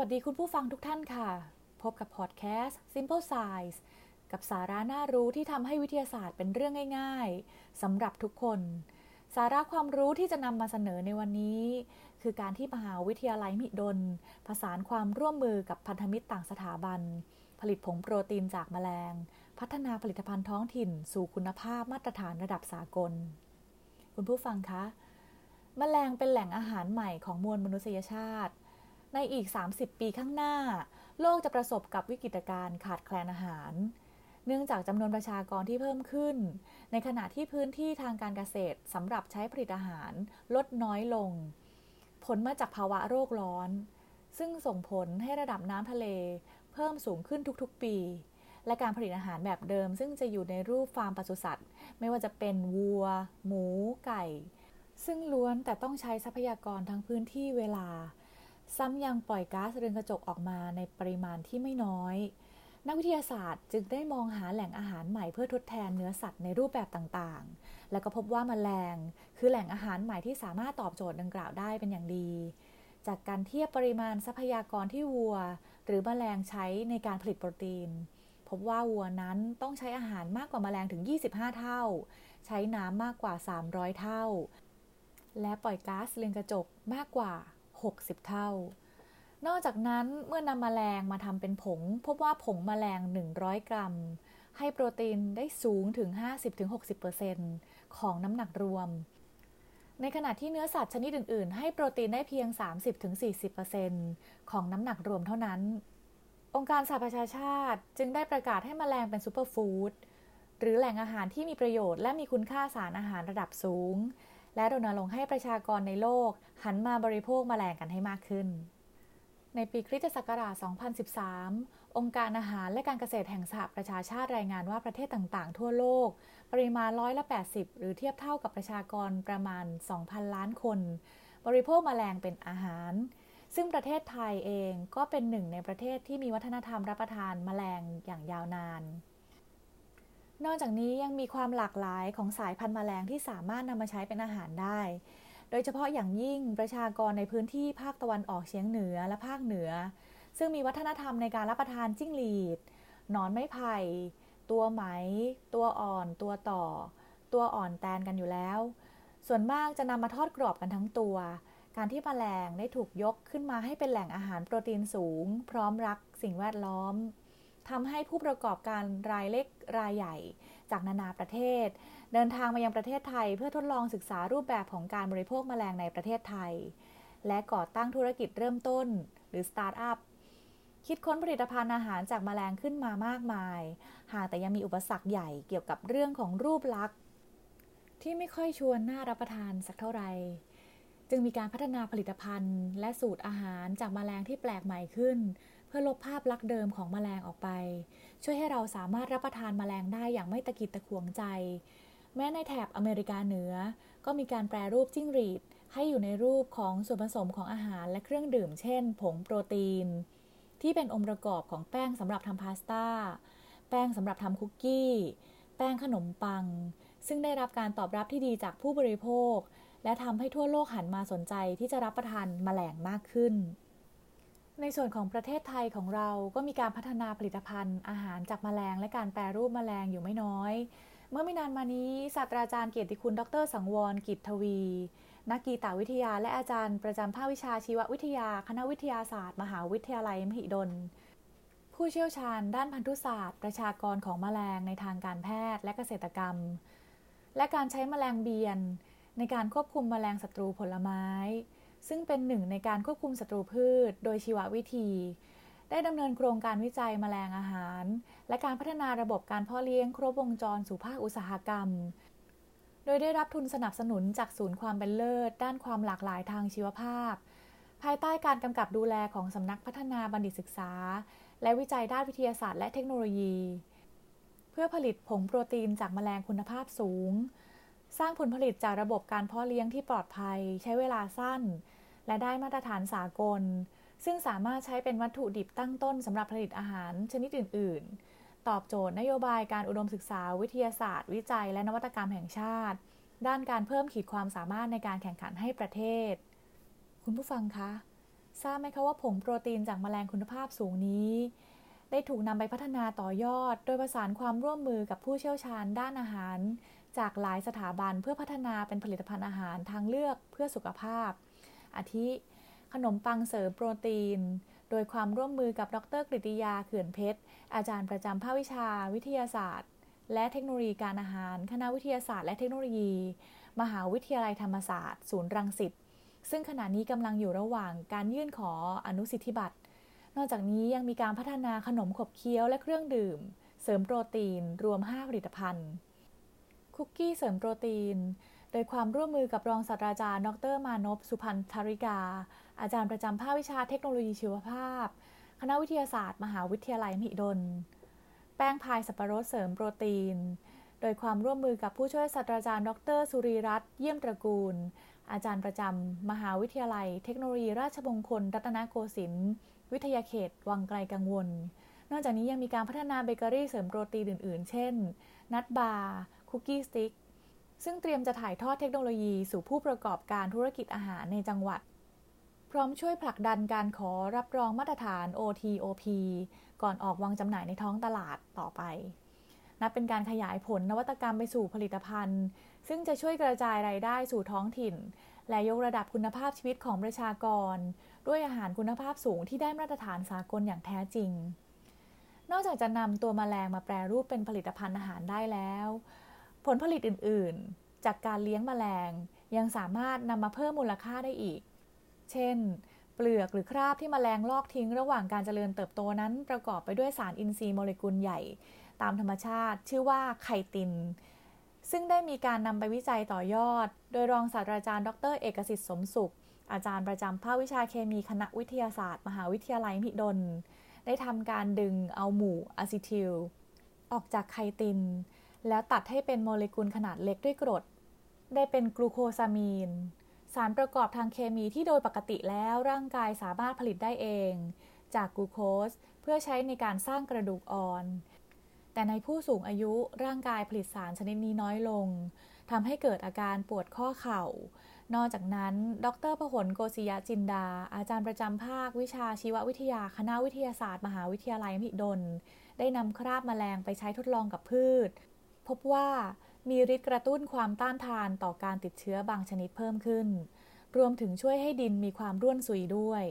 [0.02, 1.28] ัสดีคุณผู้ฟังทุกท่านค่ะ
[1.82, 3.76] พบกับพอดแคสต์ Simple Science
[4.32, 8.60] กับสาระน่ารู้ที่ทำให้วิทยาศาสตร์เป็นเรื่องง่าย ๆสำหรับทุกคน
[9.36, 11.64] สาระความรู้ที่จะนำมาเสนอในวันนี้
[12.22, 13.98] คือการที่มหาวิทยาลัยมิดล
[14.46, 17.00] ผสานความร่วมมือกับพันธมิตรต่างสถาบัน
[17.60, 19.14] ผลิตผงโปรตีนจากแมลง
[19.58, 23.12] พัฒนาผลิตภัณฑ์ท้องถิ่น สู่คุณภาพมาตรฐานระดับสากล
[24.14, 24.84] คุณผู้ฟังคะ
[25.78, 28.54] แมลงเป็นแหล่งอาหารใหม่ของมวลมนุษยชาติ
[29.18, 30.54] ในอีก 30 ปีข้างหน้า
[31.20, 33.72] โลกจะประสบกับวิกฤตการณ์ขาดแคลนอาหาร
[34.46, 36.36] เนื่องจากจำนวนประชากรที่เพิ่มขึ้น
[36.92, 40.12] ในขณะที่พื้นที่ทางการเกษตรสำหรับใช้ผลิตอาหาร
[40.54, 41.30] ลดน้อยลง
[42.24, 43.70] ผลมาจากภาวะโรคร้อน
[44.38, 46.06] ซึ่งส่งผลให้ระดับน้ำทะเล
[46.72, 47.96] เพิ่มสูงขึ้นทุกๆ ปี
[48.66, 51.66] และการผลิตอาหารแบบเดิม ซึ่งจะอยู่ในรูปฟาร์มปศุสัตว์
[51.98, 53.04] ไม่ว่าจะเป็นวัว
[53.46, 53.64] หมู
[54.06, 54.24] ไก่
[55.04, 57.88] ซึ่งล้วนแต่ต้องใช้ทรัพยากรทั้งพื้นที่เวลา
[58.76, 62.16] ซ้ำยังปล่อยก๊าซเรือนกระจกออกมาในปริมาณที่ไม่น้อย
[62.86, 68.96] นักวิทยาศาสตร์จึงได้มองหาแหล่งอาหารใหม่เพื่อทดแทนเนื้อสัตว์ในรูปแบบต่างๆ แล้วก็พบว่ามาแมลง
[69.38, 72.30] คือแหล่งอาหารใหม่ที่สามารถตอบโจทย์ดังกล่าวได้เป็นอย่างดี
[73.06, 75.36] จากการเทียบปริมาณทรัพยากรที่วัว
[75.86, 77.90] หรือมแมลงใช้ในการผลิตโปรตีน
[78.48, 81.82] พบว่าวัวนั้นต้องใช้อาหารมากกว่ามาแมลงถึง 25 เท่า
[82.46, 83.34] ใช้น้ำมากกว่า
[83.66, 84.24] 300 เท่า
[85.40, 87.32] และปล่อยก๊าซเรือนกระจกมากกว่า
[87.98, 88.48] 60 เท่า
[89.46, 93.00] นอกจากนั้นเมื่อนำมแมลงมาทำเป็นผง พบว่าผงมแมลง
[93.34, 93.94] 100 กรัม
[94.58, 96.08] ให้โปรตีนได้สูงถึง
[97.02, 98.88] 50-60%ของน้ำหนักรวม
[100.00, 102.48] ในขณะที่เนื้อสัตว์ชนิดอื่น ๆ ให้โปรตีนได้เพียง
[103.70, 105.60] 30-40%ของน้ำหนักรวมเท่านั้น
[106.54, 109.92] องค์การสหประชาชาติจึงได้ประกาศให้มแมลงเป็นซูเปอร์ฟู้ด
[110.60, 113.96] หรือแหล่งอาหารที่มีประโยชน์และมีคุณค่าสารอาหารระดับสูง
[114.56, 116.30] และรณรงค์ให้ประชากรในโลก
[116.64, 118.48] หันมาบริโภคแมลงกันให้มากขึ้น
[119.56, 120.54] ในปีคริสตศักราช
[121.26, 126.08] 2013 องค์การอาหารและการเกษตรแห่งสหประชาชาติรายงานว่าประเทศต่างๆ ทั่วโลก
[126.52, 129.64] ปริมาณร้อยละ 80 หรือเทียบเท่ากับประชากรประมาณ
[130.00, 130.78] 2,000 ล้านคน
[131.46, 132.92] บริโภคแมลงเป็นอาหาร
[133.54, 138.82] ซึ่งประเทศไทยเองก็เป็นหนึ่งในประเทศที่มีวัฒนธรรมรับประทานแมลงอย่างยาวนาน
[140.44, 144.80] นอกจากนี้ยังมีความหลากหลายของสายพันธุ์แมลงที่สามารถนำมาใช้เป็นอาหารได้
[145.50, 149.70] โดยเฉพาะอย่างยิ่งประชากรในพื้นที่ภาคตะวันออกเฉียงเหนือและภาคเหนือ
[150.38, 152.58] ซึ่งมีวัฒนธรรมในการรับประทานจิ้งหรีด
[153.10, 153.76] หนอนไม้ไผ่
[154.50, 154.82] ตัวไหม
[155.54, 156.64] ตัวอ่อน ตัวต่อ
[157.32, 158.58] ตัวอ่อนแตนกันอยู่แล้ว
[159.28, 161.16] ส่วนมากจะนำมาทอดกรอบกันทั้งตัว
[161.76, 166.94] การที่แมลงได้ถูกยกขึ้นมาให้เป็นแหล่งอาหารโปรตีนสูง พร้อมรักสิ่งแวดล้อม
[167.68, 169.46] ทำให้ผู้ประกอบการรายเล็ก
[169.78, 170.16] รายใหญ่
[170.70, 171.68] จากนานาประเทศ
[172.12, 176.52] เดินทางมายังประเทศไทย เพื่อทดลองศึกษารูปแบบของการบริโภคแมลงในประเทศไทย
[177.26, 178.86] และก่อตั้งธุรกิจเริ่มต้น
[179.30, 179.98] หรือสตาร์ทอัพ
[180.86, 183.62] คิดค้นผลิตภัณฑ์อาหารจากแมลงขึ้นมามากมาย
[184.12, 186.98] หากแต่ยังมีอุปสรรคใหญ่เกี่ยวกับเรื่องของรูปลักษณ์
[188.02, 190.10] ที่ไม่ค่อยชวนน่ารับประทานสักเท่าไหร่
[191.10, 195.18] จึงมีการพัฒนาผลิตภัณฑ์ และสูตรอาหารจากแมลงที่แปลกใหม่ขึ้น
[195.66, 197.48] เพื่อลบภาพลักษณ์เดิมของแมลงออกไป
[198.24, 201.22] ช่วยให้เราสามารถรับประทานแมลงได้อย่างไม่ตะกิดตะขวงใจ
[202.16, 203.52] แม้ในแถบอเมริกาเหนือ
[204.04, 205.40] ก็มีการแปรรูปจิ้งหรีด
[205.72, 209.86] ให้อยู่ในรูปของส่วนผสมของอาหารและเครื่องดื่ม เช่น ผงโปรตีน
[210.62, 212.86] ที่เป็นองค์ประกอบของแป้งสำหรับทำพาสต้า
[213.70, 214.92] แป้งสำหรับทำคุกกี้
[215.56, 216.44] แป้งขนมปัง
[217.06, 219.36] ซึ่งได้รับการตอบรับที่ดีจากผู้บริโภค
[219.86, 223.34] และทำให้ทั่วโลกหันมาสนใจที่จะรับประทานแมลงมากขึ้น
[224.60, 230.54] ในส่วนของประเทศไทยของเราก็มีการพัฒนาผลิตภัณฑ์ อาหารจากแมลงและการแปรรูปแมลงอยู่ไม่น้อย
[231.10, 234.60] เมื่อไม่นานมานี้ศาสตราจารย์เกียรติคุณ ดร สังวร กิจทวี
[235.30, 240.70] นักกีตาวิทยาและอาจารย์ประจำภาควิชาชีววิทยา คณะวิทยาศาสตร์ มหาวิทยาลัยมหิดล
[241.74, 246.36] ผู้เชี่ยวชาญด้านพันธุศาสตร์ ประชากรของแมลงในทางการแพทย์และเกษตรกรรม
[247.36, 248.58] และการใช้แมลงเบียน
[249.18, 251.04] ในการควบคุมแมลงศัตรูผลไม้
[251.88, 254.90] ซึ่งเป็นหนึ่งในการควบคุมศัตรูพืช โดยชีววิธี
[255.70, 257.84] ได้ดำเนินโครงการวิจัยแมลงอาหาร
[258.28, 261.68] และการพัฒนาระบบการเพาะเลี้ยงครบวงจรสู่ภาคอุตสาหกรรม
[262.84, 267.14] โดยได้รับทุนสนับสนุนจากศูนย์ความเป็นเลิศ ด้านความหลากหลายทางชีวภาพ
[267.82, 270.72] ภายใต้การกำกับดูแลของสำนักพัฒนาบัณฑิตศึกษา
[271.42, 273.36] และวิจัยด้านวิทยาศาสตร์และเทคโนโลยี
[274.50, 277.12] เพื่อผลิตผงโปรตีนจากแมลงคุณภาพสูง
[277.98, 281.42] สร้างผลผลิตจากระบบการเพาะเลี้ยงที่ปลอดภัย ใช้เวลาสั้น
[282.06, 283.42] และได้มาตรฐานสากล
[284.04, 287.82] ซึ่งสามารถใช้เป็นวัตถุดิบตั้งต้นสำหรับผลิตอาหารชนิดอื่น
[288.16, 292.78] ๆ ตอบโจทย์นโยบายการอุดมศึกษาวิทยาศาสตร์ วิจัย และนวัตกรรมแห่งชาติ
[293.26, 295.80] ด้านการเพิ่มขีดความสามารถในการแข่งขันให้ประเท
[296.12, 296.14] ศ
[297.04, 297.70] คุณผู้ฟังคะ
[298.42, 301.12] ทราบไหมคะว่าผงโปรตีนจากแมลงคุณภาพสูงนี้
[301.90, 306.38] ได้ถูกนำไปพัฒนาต่อยอด โดยประสานความร่วมมือกับผู้เชี่ยวชาญด้านอาหาร
[306.98, 311.10] จากหลายสถาบันเพื่อพัฒนาเป็นผลิตภัณฑ์อาหารทางเลือกเพื่อสุขภาพ
[311.76, 312.08] อาทิ
[312.72, 314.20] ขนมปังเสริมโปรตีน
[314.70, 317.20] โดยความร่วมมือกับดรกฤติยาเขื่อนเพชร
[317.54, 319.70] อาจารย์ประจำภาควิชา วิทยาศาสตร์
[320.12, 322.92] และเทคโนโลยีการอาหาร คณะวิทยาศาสตร์และเทคโนโลยี
[323.60, 325.72] มหาวิทยาลัยธรรมศาสตร์ ศูนย์รังสิต
[326.30, 328.52] ซึ่งขณะนี้กำลังอยู่ระหว่างการยื่นขอ
[328.86, 329.56] อนุสิทธิบัตร
[330.16, 333.18] นอกจากนี้ยังมีการพัฒนาขนมขบเคี้ยวและเครื่องดื่ม
[333.62, 335.68] เสริมโปรตีนรวม 5 ผลิตภัณฑ์
[336.76, 337.96] คุกกี้เสริมโปรตีน
[338.52, 341.98] โดยความร่วมมือกับรองศาสตราจารย์ ดรมานพสุพันธริกา
[342.60, 344.86] อาจารย์ประจำภาควิชาเทคโนโลยีชีวภาพ
[345.40, 347.40] คณะวิทยาศาสตร์ มหาวิทยาลัยมหิดล
[348.36, 350.16] แป้งพายสับปะรดเสริมโปรตีน
[350.80, 354.54] โดยความร่วมมือกับผู้ช่วยศาสตราจารย์ ดร สุริรัตน์เยี่ยมตระกูล
[355.12, 359.30] อาจารย์ประจำมหาวิทยาลัย เทคโนโลยีราชมงคล รัตนโกสินทร์
[359.72, 361.28] วิทยาเขต วังไกลกังวล
[361.90, 364.74] นอกจากนี้ยังมีการพัฒนาเบเกอรี่เสริมโปรตีนอื่น ๆ เช่น
[365.32, 366.92] nut bar cookie stick
[367.64, 371.60] ซึ่งเตรียมจะถ่ายทอดเทคโนโลยีสู่ผู้ประกอบการธุรกิจอาหารในจังหวัด
[372.50, 375.84] พร้อมช่วยผลักดันการขอรับรองมาตรฐาน OTOP
[376.62, 378.62] ก่อนออกวางจำหน่ายในท้องตลาดต่อไป
[379.60, 382.22] นับเป็นการขยายผลนวัตกรรมไปสู่ผลิตภัณฑ์
[382.68, 384.74] ซึ่งจะช่วยกระจายรายได้สู่ท้องถิ่น
[385.28, 387.56] และยกระดับคุณภาพชีวิตของประชากร
[388.08, 391.12] ด้วยอาหารคุณภาพสูงที่ได้มาตรฐานสากลอย่างแท้จริง
[392.30, 395.68] นอกจากจะนำตัวมแมลงมาแปรรูปเป็นผลิตภัณฑ์อาหารได้แล้ว
[396.46, 398.90] ผลผลิตอื่นๆ จากการเลี้ยงมแมลง
[399.36, 401.40] ยังสามารถนำมาเพิ่มมูลค่าได้อีก
[402.12, 402.36] เช่น
[402.94, 408.20] เปลือกหรือคราบที่มแมลงลอกทิ้งระหว่างการเจริญเติบโตนั้นประกอบไปด้วยสารอินทรีย์โมเลกุลใหญ่
[408.82, 410.72] ตามธรรมชาติ ชื่อว่าไคติน
[411.70, 416.12] ซึ่งได้มีการนำไปวิจัยต่อยอด โดยรองศาสตราจารย์ ดร เอกสิทธิ์สมสุข
[416.52, 420.18] อาจารย์ประจำภาควิชาเคมีคณะวิทยาศาสตร์ มหาวิทยาลัยมหิดล
[420.86, 423.12] ได้ทำการดึงเอาหมู่อะซิทิล
[423.92, 424.78] ออกจากไคติน
[425.48, 427.62] แล้วตัดให้เป็นโมเลกุลขนาดเล็กด้วยกรด
[428.34, 429.70] ได้เป็นกลูโคซามีน
[430.34, 434.32] สารประกอบทางเคมีที่โดยปกติแล้วร่างกายสามารถผลิตได้เอง
[434.94, 435.38] จากกลูโค
[435.68, 435.70] ส
[436.02, 437.84] เพื่อใช้ในการสร้างกระดูกอ่อน
[438.72, 439.72] แต่ในผู้สูงอายุ
[440.04, 441.88] ร่างกายผลิตสารชนิดนี้น้อยลง
[442.50, 444.22] ทำให้เกิดอาการปวดข้อเข่า
[444.94, 445.54] นอกจากนั้น
[445.84, 452.00] ดรพหลโกศิยะจินดา อาจารย์ประจำภาควิชาชีววิทยาคณะวิทยาศาสตร์ มหาวิทยาลัยมหิดล
[452.58, 454.90] ได้นำคราบแมลงไปใช้ทดลองกับพืช
[455.48, 455.88] พบว่า
[456.48, 460.06] มีฤทธิ์กระตุ้นความต้านทานต่อการติดเชื้อบางชนิดเพิ่มขึ้น
[460.76, 463.04] รวมถึงช่วยให้ดินมีความร่วนซุยด้วย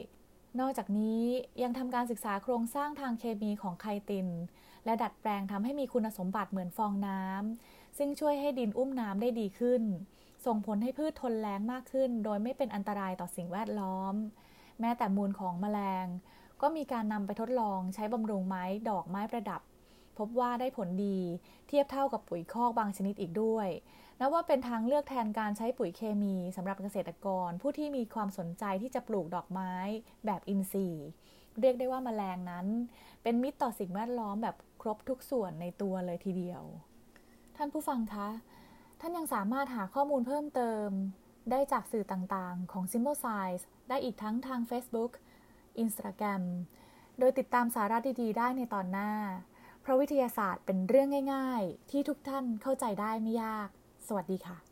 [0.60, 1.24] นอกจากนี้
[1.62, 4.28] ยังทำการศึกษาโครงสร้างทางเคมีของไคติน
[4.84, 9.82] และดัดแปลงทำให้มีคุณสมบัติเหมือนฟองน้ำซึ่งช่วยให้ดินอุ้มน้ำได้ดีขึ้น
[10.46, 14.14] ส่งผลให้พืชทนแล้งมากขึ้น โดยไม่เป็นอันตรายต่อสิ่งแวดล้อม
[14.80, 16.06] แม้แต่มูลของแมลง
[16.62, 19.60] ก็มีการนำไปทดลองใช้บำรุงไม้ดอกไม้ประดับ
[20.18, 21.18] พบว่าได้ผลดี
[21.68, 23.68] เทียบเท่ากับปุ๋ยคอกบางชนิดอีกด้วย
[24.20, 29.72] นับว่าเป็นทางเลือกแทนการใช้ปุ๋ยเคมีสำหรับเกษตรกร ผู้ที่มีความสนใจที่จะปลูกดอกไม้
[30.26, 31.06] แบบอินทรีย์
[31.60, 32.66] เรียกได้ว่าแมลงนั้น
[33.22, 36.62] เป็นมิตรต่อสิ่งแวดล้อมแบบครบทุกส่วนในตัวเลยทีเดียว
[37.56, 38.28] ท่านผู้ฟังคะ
[39.00, 40.88] ท่านยังสามารถหาข้อมูลเพิ่มเติม
[41.50, 45.12] ได้จากสื่อต่างๆ ของ Simple Size ได้อีกทั้งทาง Facebook
[45.82, 46.42] Instagram
[47.18, 49.10] โดยติดตามสาระดีๆ ได้ในตอนหน้า
[49.86, 53.68] เพราะวิทยาศาสตร์เป็นเรื่องง่าย ๆ ที่ทุกท่านเข้าใจได้ไม่ยาก
[54.06, 54.65] สวัสดีค่ะ